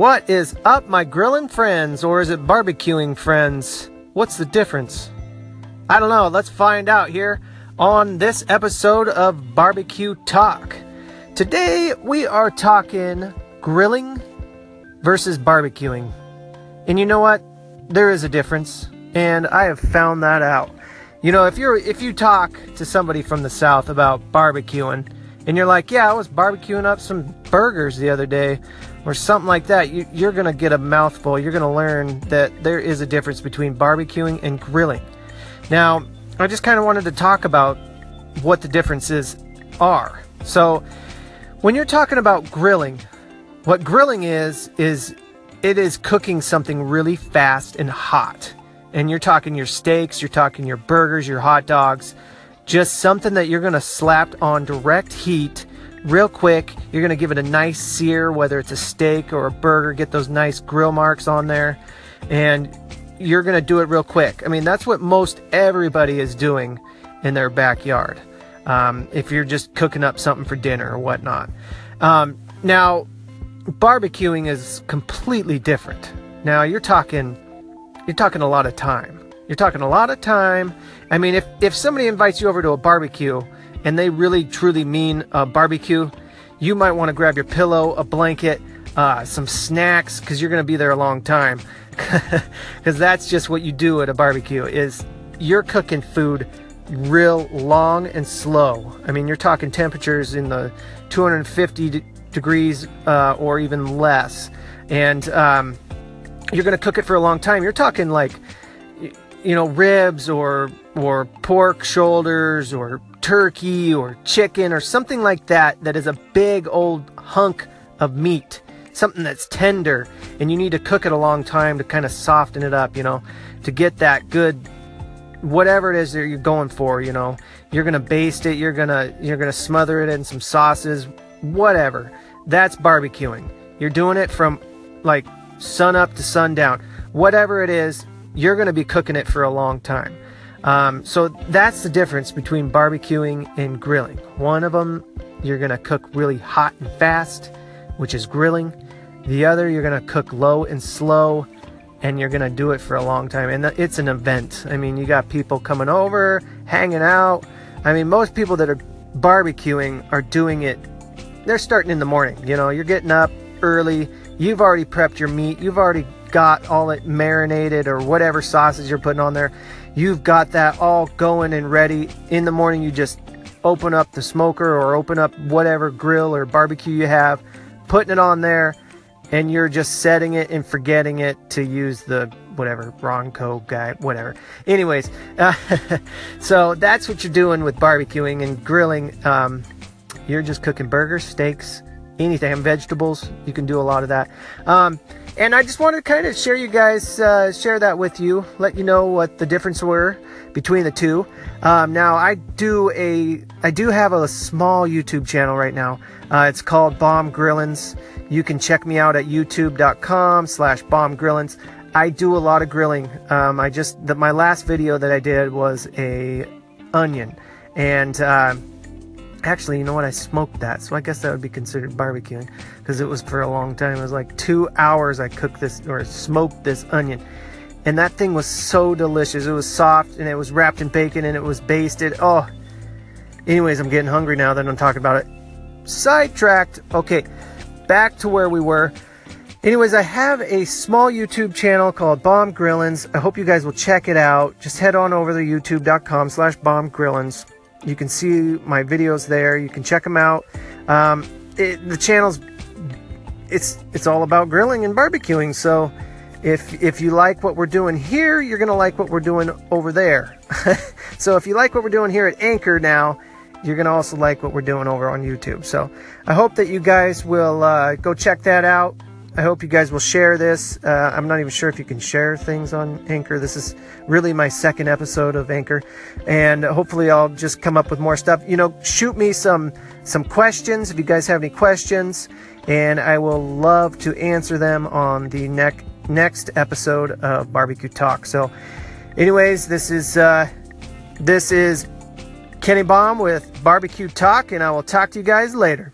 What 0.00 0.30
is 0.30 0.56
up, 0.64 0.88
my 0.88 1.04
grilling 1.04 1.46
friends, 1.46 2.04
or 2.04 2.22
is 2.22 2.30
it 2.30 2.46
barbecuing 2.46 3.18
friends? 3.18 3.90
What's 4.14 4.38
the 4.38 4.46
difference? 4.46 5.10
I 5.90 6.00
don't 6.00 6.08
know. 6.08 6.28
Let's 6.28 6.48
find 6.48 6.88
out 6.88 7.10
here 7.10 7.38
on 7.78 8.16
this 8.16 8.42
episode 8.48 9.08
of 9.08 9.54
Barbecue 9.54 10.14
Talk. 10.24 10.74
Today 11.34 11.92
we 12.02 12.26
are 12.26 12.50
talking 12.50 13.34
grilling 13.60 14.22
versus 15.02 15.36
barbecuing. 15.36 16.10
And 16.86 16.98
you 16.98 17.04
know 17.04 17.20
what? 17.20 17.42
There 17.90 18.10
is 18.10 18.24
a 18.24 18.28
difference, 18.30 18.88
and 19.12 19.46
I 19.48 19.64
have 19.64 19.78
found 19.78 20.22
that 20.22 20.40
out. 20.40 20.70
You 21.20 21.30
know, 21.30 21.44
if 21.44 21.58
you're 21.58 21.76
if 21.76 22.00
you 22.00 22.14
talk 22.14 22.58
to 22.76 22.86
somebody 22.86 23.20
from 23.20 23.42
the 23.42 23.50
south 23.50 23.90
about 23.90 24.32
barbecuing, 24.32 25.06
and 25.46 25.56
you're 25.56 25.66
like, 25.66 25.90
"Yeah, 25.90 26.10
I 26.10 26.12
was 26.12 26.28
barbecuing 26.28 26.84
up 26.84 27.00
some 27.00 27.34
burgers 27.50 27.96
the 27.96 28.10
other 28.10 28.26
day," 28.26 28.60
or 29.04 29.14
something 29.14 29.46
like 29.46 29.66
that, 29.66 29.90
you, 29.90 30.06
you're 30.12 30.32
gonna 30.32 30.52
get 30.52 30.72
a 30.72 30.78
mouthful. 30.78 31.38
You're 31.38 31.52
gonna 31.52 31.72
learn 31.72 32.20
that 32.20 32.52
there 32.62 32.78
is 32.78 33.00
a 33.00 33.06
difference 33.06 33.40
between 33.40 33.74
barbecuing 33.74 34.42
and 34.42 34.60
grilling. 34.60 35.02
Now, 35.70 36.04
I 36.38 36.46
just 36.46 36.62
kind 36.62 36.78
of 36.78 36.84
wanted 36.84 37.04
to 37.04 37.12
talk 37.12 37.44
about 37.44 37.78
what 38.42 38.60
the 38.60 38.68
differences 38.68 39.36
are. 39.80 40.22
So, 40.44 40.82
when 41.60 41.74
you're 41.74 41.84
talking 41.84 42.18
about 42.18 42.50
grilling, 42.50 43.00
what 43.64 43.84
grilling 43.84 44.24
is 44.24 44.70
is 44.78 45.14
it 45.62 45.76
is 45.76 45.98
cooking 45.98 46.40
something 46.40 46.82
really 46.82 47.16
fast 47.16 47.76
and 47.76 47.90
hot. 47.90 48.54
And 48.92 49.08
you're 49.10 49.18
talking 49.18 49.54
your 49.54 49.66
steaks, 49.66 50.20
you're 50.20 50.28
talking 50.28 50.66
your 50.66 50.78
burgers, 50.78 51.28
your 51.28 51.40
hot 51.40 51.66
dogs, 51.66 52.14
just 52.70 53.00
something 53.00 53.34
that 53.34 53.48
you're 53.48 53.60
going 53.60 53.72
to 53.72 53.80
slap 53.80 54.40
on 54.40 54.64
direct 54.64 55.12
heat 55.12 55.66
real 56.04 56.28
quick. 56.28 56.72
You're 56.92 57.02
going 57.02 57.10
to 57.10 57.16
give 57.16 57.32
it 57.32 57.38
a 57.38 57.42
nice 57.42 57.80
sear, 57.80 58.30
whether 58.30 58.60
it's 58.60 58.70
a 58.70 58.76
steak 58.76 59.32
or 59.32 59.46
a 59.46 59.50
burger, 59.50 59.92
get 59.92 60.12
those 60.12 60.28
nice 60.28 60.60
grill 60.60 60.92
marks 60.92 61.26
on 61.26 61.48
there. 61.48 61.76
And 62.30 62.72
you're 63.18 63.42
going 63.42 63.56
to 63.56 63.60
do 63.60 63.80
it 63.80 63.88
real 63.88 64.04
quick. 64.04 64.44
I 64.46 64.48
mean, 64.48 64.62
that's 64.62 64.86
what 64.86 65.00
most 65.00 65.42
everybody 65.50 66.20
is 66.20 66.36
doing 66.36 66.78
in 67.24 67.34
their 67.34 67.50
backyard. 67.50 68.20
Um, 68.66 69.08
if 69.12 69.32
you're 69.32 69.44
just 69.44 69.74
cooking 69.74 70.04
up 70.04 70.20
something 70.20 70.44
for 70.44 70.54
dinner 70.54 70.92
or 70.92 70.98
whatnot. 70.98 71.50
Um, 72.00 72.38
now, 72.62 73.08
barbecuing 73.64 74.46
is 74.46 74.82
completely 74.86 75.58
different. 75.58 76.12
Now 76.44 76.62
you're 76.62 76.78
talking 76.78 77.36
you're 78.06 78.16
talking 78.16 78.42
a 78.42 78.48
lot 78.48 78.66
of 78.66 78.76
time. 78.76 79.19
You're 79.50 79.56
talking 79.56 79.80
a 79.80 79.88
lot 79.88 80.10
of 80.10 80.20
time. 80.20 80.72
I 81.10 81.18
mean, 81.18 81.34
if 81.34 81.44
if 81.60 81.74
somebody 81.74 82.06
invites 82.06 82.40
you 82.40 82.48
over 82.48 82.62
to 82.62 82.70
a 82.70 82.76
barbecue 82.76 83.40
and 83.82 83.98
they 83.98 84.08
really 84.08 84.44
truly 84.44 84.84
mean 84.84 85.24
a 85.32 85.44
barbecue, 85.44 86.08
you 86.60 86.76
might 86.76 86.92
want 86.92 87.08
to 87.08 87.12
grab 87.12 87.34
your 87.34 87.44
pillow, 87.44 87.94
a 87.94 88.04
blanket, 88.04 88.62
uh, 88.96 89.24
some 89.24 89.48
snacks 89.48 90.20
because 90.20 90.40
you're 90.40 90.50
going 90.50 90.60
to 90.60 90.64
be 90.64 90.76
there 90.76 90.92
a 90.92 90.96
long 90.96 91.20
time. 91.20 91.60
Because 92.76 92.96
that's 92.96 93.28
just 93.28 93.50
what 93.50 93.62
you 93.62 93.72
do 93.72 94.02
at 94.02 94.08
a 94.08 94.14
barbecue 94.14 94.64
is 94.64 95.04
you're 95.40 95.64
cooking 95.64 96.00
food 96.00 96.46
real 96.88 97.48
long 97.48 98.06
and 98.06 98.24
slow. 98.24 98.96
I 99.08 99.10
mean, 99.10 99.26
you're 99.26 99.36
talking 99.36 99.72
temperatures 99.72 100.36
in 100.36 100.48
the 100.48 100.72
250 101.08 102.04
degrees 102.30 102.86
uh, 103.04 103.34
or 103.36 103.58
even 103.58 103.98
less. 103.98 104.48
And 104.88 105.28
um, 105.30 105.76
you're 106.52 106.64
going 106.64 106.78
to 106.78 106.82
cook 106.82 106.98
it 106.98 107.04
for 107.04 107.16
a 107.16 107.20
long 107.20 107.40
time. 107.40 107.64
You're 107.64 107.72
talking 107.72 108.10
like, 108.10 108.32
you 109.44 109.54
know, 109.54 109.66
ribs 109.66 110.28
or 110.28 110.70
or 110.96 111.24
pork 111.42 111.84
shoulders 111.84 112.72
or 112.72 113.00
turkey 113.20 113.94
or 113.94 114.16
chicken 114.24 114.72
or 114.72 114.80
something 114.80 115.22
like 115.22 115.46
that 115.46 115.82
that 115.84 115.96
is 115.96 116.06
a 116.06 116.14
big 116.32 116.66
old 116.68 117.10
hunk 117.16 117.66
of 118.00 118.16
meat, 118.16 118.62
something 118.92 119.22
that's 119.22 119.46
tender, 119.48 120.08
and 120.40 120.50
you 120.50 120.56
need 120.56 120.72
to 120.72 120.78
cook 120.78 121.06
it 121.06 121.12
a 121.12 121.16
long 121.16 121.44
time 121.44 121.78
to 121.78 121.84
kind 121.84 122.04
of 122.04 122.10
soften 122.10 122.62
it 122.62 122.74
up, 122.74 122.96
you 122.96 123.02
know, 123.02 123.22
to 123.62 123.70
get 123.70 123.96
that 123.98 124.28
good 124.30 124.68
whatever 125.42 125.90
it 125.92 125.96
is 125.96 126.12
that 126.12 126.26
you're 126.26 126.38
going 126.38 126.68
for, 126.68 127.00
you 127.00 127.12
know. 127.12 127.36
You're 127.70 127.84
going 127.84 127.94
to 127.94 128.00
baste 128.00 128.46
it, 128.46 128.56
you're 128.56 128.72
going 128.72 128.88
to 128.88 129.14
you're 129.20 129.36
going 129.36 129.48
to 129.48 129.56
smother 129.56 130.02
it 130.02 130.08
in 130.08 130.24
some 130.24 130.40
sauces, 130.40 131.06
whatever. 131.40 132.12
That's 132.46 132.76
barbecuing. 132.76 133.48
You're 133.78 133.90
doing 133.90 134.16
it 134.16 134.30
from 134.30 134.60
like 135.02 135.26
sun 135.58 135.96
up 135.96 136.14
to 136.14 136.22
sundown. 136.22 136.82
Whatever 137.12 137.62
it 137.62 137.70
is, 137.70 138.06
you're 138.34 138.56
going 138.56 138.66
to 138.66 138.72
be 138.72 138.84
cooking 138.84 139.16
it 139.16 139.26
for 139.26 139.42
a 139.42 139.50
long 139.50 139.80
time. 139.80 140.16
Um, 140.64 141.04
so 141.04 141.28
that's 141.48 141.82
the 141.82 141.88
difference 141.88 142.32
between 142.32 142.70
barbecuing 142.70 143.50
and 143.58 143.80
grilling. 143.80 144.18
One 144.36 144.64
of 144.64 144.72
them, 144.72 145.04
you're 145.42 145.58
going 145.58 145.70
to 145.70 145.78
cook 145.78 146.08
really 146.14 146.38
hot 146.38 146.74
and 146.80 146.90
fast, 146.98 147.50
which 147.96 148.14
is 148.14 148.26
grilling. 148.26 148.72
The 149.26 149.46
other, 149.46 149.68
you're 149.68 149.82
going 149.82 150.00
to 150.00 150.06
cook 150.06 150.32
low 150.32 150.64
and 150.64 150.82
slow, 150.82 151.46
and 152.02 152.20
you're 152.20 152.28
going 152.28 152.42
to 152.42 152.50
do 152.50 152.72
it 152.72 152.80
for 152.80 152.96
a 152.96 153.02
long 153.02 153.28
time. 153.28 153.48
And 153.48 153.64
it's 153.78 153.98
an 153.98 154.08
event. 154.08 154.66
I 154.68 154.76
mean, 154.76 154.96
you 154.96 155.06
got 155.06 155.28
people 155.28 155.60
coming 155.60 155.88
over, 155.88 156.42
hanging 156.66 157.02
out. 157.02 157.44
I 157.84 157.92
mean, 157.92 158.08
most 158.08 158.34
people 158.34 158.56
that 158.56 158.68
are 158.68 158.78
barbecuing 159.16 160.06
are 160.12 160.22
doing 160.22 160.62
it 160.62 160.78
they're 161.44 161.58
starting 161.58 161.90
in 161.90 161.98
the 161.98 162.04
morning. 162.04 162.36
You 162.46 162.56
know, 162.56 162.70
you're 162.70 162.84
getting 162.84 163.10
up 163.10 163.30
early. 163.62 164.08
You've 164.38 164.60
already 164.60 164.84
prepped 164.84 165.18
your 165.18 165.28
meat. 165.28 165.58
You've 165.58 165.78
already 165.78 166.06
got 166.30 166.66
all 166.68 166.90
it 166.90 167.06
marinated 167.06 167.86
or 167.86 167.98
whatever 167.98 168.42
sauces 168.42 168.88
you're 168.88 168.98
putting 168.98 169.20
on 169.20 169.34
there. 169.34 169.52
You've 169.94 170.22
got 170.22 170.52
that 170.52 170.78
all 170.78 171.06
going 171.16 171.52
and 171.52 171.70
ready. 171.70 172.08
In 172.30 172.44
the 172.44 172.52
morning, 172.52 172.82
you 172.82 172.90
just 172.90 173.20
open 173.64 173.92
up 173.94 174.12
the 174.12 174.22
smoker 174.22 174.76
or 174.76 174.94
open 174.94 175.18
up 175.18 175.36
whatever 175.40 175.90
grill 175.90 176.34
or 176.34 176.46
barbecue 176.46 176.94
you 176.94 177.06
have, 177.06 177.42
putting 177.88 178.12
it 178.12 178.18
on 178.18 178.40
there, 178.40 178.74
and 179.32 179.50
you're 179.50 179.68
just 179.68 180.00
setting 180.00 180.34
it 180.34 180.50
and 180.50 180.64
forgetting 180.64 181.18
it 181.18 181.36
to 181.50 181.62
use 181.62 182.02
the 182.02 182.26
whatever 182.56 182.92
Ronco 183.00 183.66
guy, 183.66 183.92
whatever. 184.00 184.34
Anyways, 184.66 185.10
uh, 185.38 185.54
so 186.40 186.74
that's 186.74 187.08
what 187.08 187.24
you're 187.24 187.32
doing 187.32 187.64
with 187.64 187.76
barbecuing 187.76 188.42
and 188.42 188.62
grilling. 188.64 189.24
Um, 189.24 189.62
you're 190.28 190.42
just 190.42 190.62
cooking 190.62 190.88
burgers, 190.88 191.24
steaks, 191.24 191.82
anything, 192.20 192.54
vegetables. 192.62 193.30
You 193.46 193.52
can 193.52 193.66
do 193.66 193.80
a 193.80 193.82
lot 193.82 194.02
of 194.02 194.08
that. 194.10 194.30
Um, 194.66 195.00
and 195.36 195.54
I 195.54 195.62
just 195.62 195.80
wanted 195.80 195.98
to 195.98 196.02
kind 196.02 196.26
of 196.26 196.36
share 196.36 196.54
you 196.54 196.68
guys, 196.68 197.18
uh, 197.18 197.52
share 197.52 197.78
that 197.78 197.96
with 197.96 198.20
you, 198.20 198.44
let 198.58 198.76
you 198.76 198.84
know 198.84 199.06
what 199.06 199.38
the 199.38 199.46
difference 199.46 199.82
were 199.82 200.18
between 200.52 200.84
the 200.84 200.90
two. 200.90 201.26
Um, 201.62 201.92
now 201.92 202.16
I 202.16 202.34
do 202.34 202.90
a, 202.90 203.42
I 203.62 203.70
do 203.70 203.88
have 203.88 204.12
a 204.12 204.28
small 204.28 204.86
YouTube 204.86 205.26
channel 205.26 205.56
right 205.56 205.74
now. 205.74 205.98
Uh, 206.30 206.46
it's 206.48 206.62
called 206.62 206.98
Bomb 206.98 207.32
Grillins. 207.32 207.96
You 208.28 208.42
can 208.42 208.58
check 208.58 208.86
me 208.86 208.98
out 208.98 209.16
at 209.16 209.24
youtube.com 209.24 210.46
slash 210.46 210.82
bomb 210.82 211.16
grillins. 211.16 211.56
I 211.94 212.10
do 212.10 212.36
a 212.36 212.38
lot 212.38 212.62
of 212.62 212.68
grilling. 212.68 213.10
Um, 213.30 213.58
I 213.58 213.70
just, 213.70 214.04
the, 214.06 214.14
my 214.14 214.30
last 214.30 214.66
video 214.66 214.98
that 214.98 215.10
I 215.10 215.20
did 215.20 215.52
was 215.52 215.88
a 215.96 216.46
onion 216.92 217.36
and, 217.76 218.20
uh, 218.20 218.54
Actually, 219.42 219.78
you 219.78 219.84
know 219.84 219.94
what? 219.94 220.04
I 220.04 220.10
smoked 220.10 220.60
that, 220.60 220.82
so 220.82 220.94
I 220.94 221.00
guess 221.00 221.22
that 221.22 221.30
would 221.30 221.40
be 221.40 221.48
considered 221.48 221.92
barbecuing 221.92 222.48
because 222.78 223.00
it 223.00 223.06
was 223.06 223.22
for 223.22 223.40
a 223.40 223.48
long 223.48 223.74
time. 223.74 223.96
It 223.96 224.02
was 224.02 224.12
like 224.12 224.36
two 224.36 224.68
hours 224.76 225.18
I 225.18 225.28
cooked 225.28 225.60
this 225.60 225.80
or 225.86 226.04
smoked 226.04 226.62
this 226.62 226.84
onion. 226.90 227.24
And 227.86 227.98
that 227.98 228.12
thing 228.12 228.34
was 228.34 228.46
so 228.46 228.94
delicious. 228.94 229.46
It 229.46 229.52
was 229.52 229.66
soft 229.66 230.18
and 230.18 230.28
it 230.28 230.34
was 230.34 230.52
wrapped 230.52 230.82
in 230.82 230.88
bacon 230.88 231.24
and 231.24 231.36
it 231.36 231.42
was 231.42 231.60
basted. 231.60 232.14
Oh, 232.20 232.46
anyways, 233.46 233.80
I'm 233.80 233.88
getting 233.88 234.10
hungry 234.10 234.36
now 234.36 234.52
that 234.52 234.68
I'm 234.68 234.76
talking 234.76 235.00
about 235.00 235.24
it. 235.24 235.88
Sidetracked. 235.88 236.80
Okay, 236.92 237.24
back 237.88 238.18
to 238.18 238.28
where 238.28 238.50
we 238.50 238.60
were. 238.60 238.92
Anyways, 239.62 239.92
I 239.92 240.02
have 240.02 240.40
a 240.42 240.64
small 240.64 241.10
YouTube 241.10 241.54
channel 241.54 241.92
called 241.92 242.22
Bomb 242.22 242.52
Grillins. 242.52 243.08
I 243.14 243.18
hope 243.18 243.36
you 243.36 243.44
guys 243.44 243.64
will 243.64 243.72
check 243.72 244.08
it 244.08 244.16
out. 244.16 244.58
Just 244.58 244.78
head 244.78 244.94
on 244.94 245.12
over 245.12 245.32
to 245.32 245.38
youtube.com 245.38 246.30
slash 246.30 246.56
bomb 246.56 246.90
grillins. 246.90 247.46
You 247.84 247.96
can 247.96 248.08
see 248.08 248.30
my 248.64 248.82
videos 248.82 249.26
there. 249.26 249.56
You 249.56 249.68
can 249.68 249.82
check 249.82 250.04
them 250.04 250.16
out. 250.16 250.44
Um, 250.88 251.24
it, 251.56 251.88
the 251.88 251.96
channel's 251.96 252.40
it's 253.48 253.82
it's 253.92 254.06
all 254.06 254.22
about 254.22 254.48
grilling 254.48 254.84
and 254.84 254.94
barbecuing. 254.94 255.54
So 255.54 255.92
if 256.42 256.82
if 256.82 257.00
you 257.00 257.10
like 257.10 257.42
what 257.42 257.56
we're 257.56 257.66
doing 257.66 257.96
here, 257.96 258.40
you're 258.40 258.58
gonna 258.58 258.76
like 258.76 258.98
what 258.98 259.10
we're 259.10 259.20
doing 259.20 259.50
over 259.70 259.92
there. 259.92 260.38
so 261.18 261.36
if 261.36 261.46
you 261.46 261.54
like 261.54 261.74
what 261.74 261.84
we're 261.84 261.90
doing 261.90 262.10
here 262.10 262.26
at 262.26 262.40
Anchor 262.42 262.78
now, 262.80 263.18
you're 263.62 263.76
gonna 263.76 263.92
also 263.92 264.16
like 264.16 264.42
what 264.42 264.52
we're 264.52 264.62
doing 264.62 264.86
over 264.86 265.10
on 265.10 265.22
YouTube. 265.22 265.64
So 265.64 265.90
I 266.26 266.34
hope 266.34 266.54
that 266.54 266.68
you 266.68 266.80
guys 266.80 267.24
will 267.24 267.62
uh, 267.62 267.96
go 267.96 268.14
check 268.14 268.42
that 268.42 268.64
out. 268.64 268.96
I 269.36 269.42
hope 269.42 269.62
you 269.62 269.68
guys 269.68 269.92
will 269.92 270.00
share 270.00 270.36
this. 270.36 270.78
Uh, 270.82 271.12
I'm 271.14 271.28
not 271.28 271.38
even 271.38 271.50
sure 271.50 271.68
if 271.68 271.78
you 271.78 271.84
can 271.84 272.00
share 272.00 272.36
things 272.36 272.72
on 272.72 273.04
Anchor. 273.08 273.38
This 273.38 273.56
is 273.56 273.76
really 274.08 274.32
my 274.32 274.48
second 274.48 274.88
episode 274.88 275.36
of 275.36 275.50
Anchor, 275.50 275.82
and 276.26 276.64
hopefully 276.64 277.10
I'll 277.10 277.28
just 277.28 277.62
come 277.62 277.76
up 277.76 277.90
with 277.90 278.00
more 278.00 278.16
stuff. 278.16 278.42
You 278.48 278.56
know, 278.56 278.74
shoot 278.82 279.16
me 279.16 279.32
some 279.32 279.72
some 280.02 280.24
questions 280.24 280.90
if 280.90 280.98
you 280.98 281.04
guys 281.04 281.28
have 281.28 281.42
any 281.44 281.54
questions, 281.54 282.28
and 282.66 282.98
I 282.98 283.18
will 283.18 283.40
love 283.40 283.98
to 283.98 284.16
answer 284.18 284.58
them 284.58 284.88
on 284.88 285.28
the 285.28 285.46
next 285.46 285.86
next 286.08 286.50
episode 286.56 287.12
of 287.22 287.52
Barbecue 287.52 287.88
Talk. 287.88 288.26
So, 288.26 288.50
anyways, 289.16 289.68
this 289.68 289.92
is 289.92 290.16
uh, 290.16 290.48
this 291.20 291.52
is 291.52 291.88
Kenny 292.60 292.82
Baum 292.82 293.20
with 293.20 293.62
Barbecue 293.62 294.08
Talk, 294.08 294.50
and 294.50 294.62
I 294.62 294.72
will 294.72 294.82
talk 294.82 295.12
to 295.12 295.20
you 295.20 295.24
guys 295.24 295.54
later. 295.54 295.92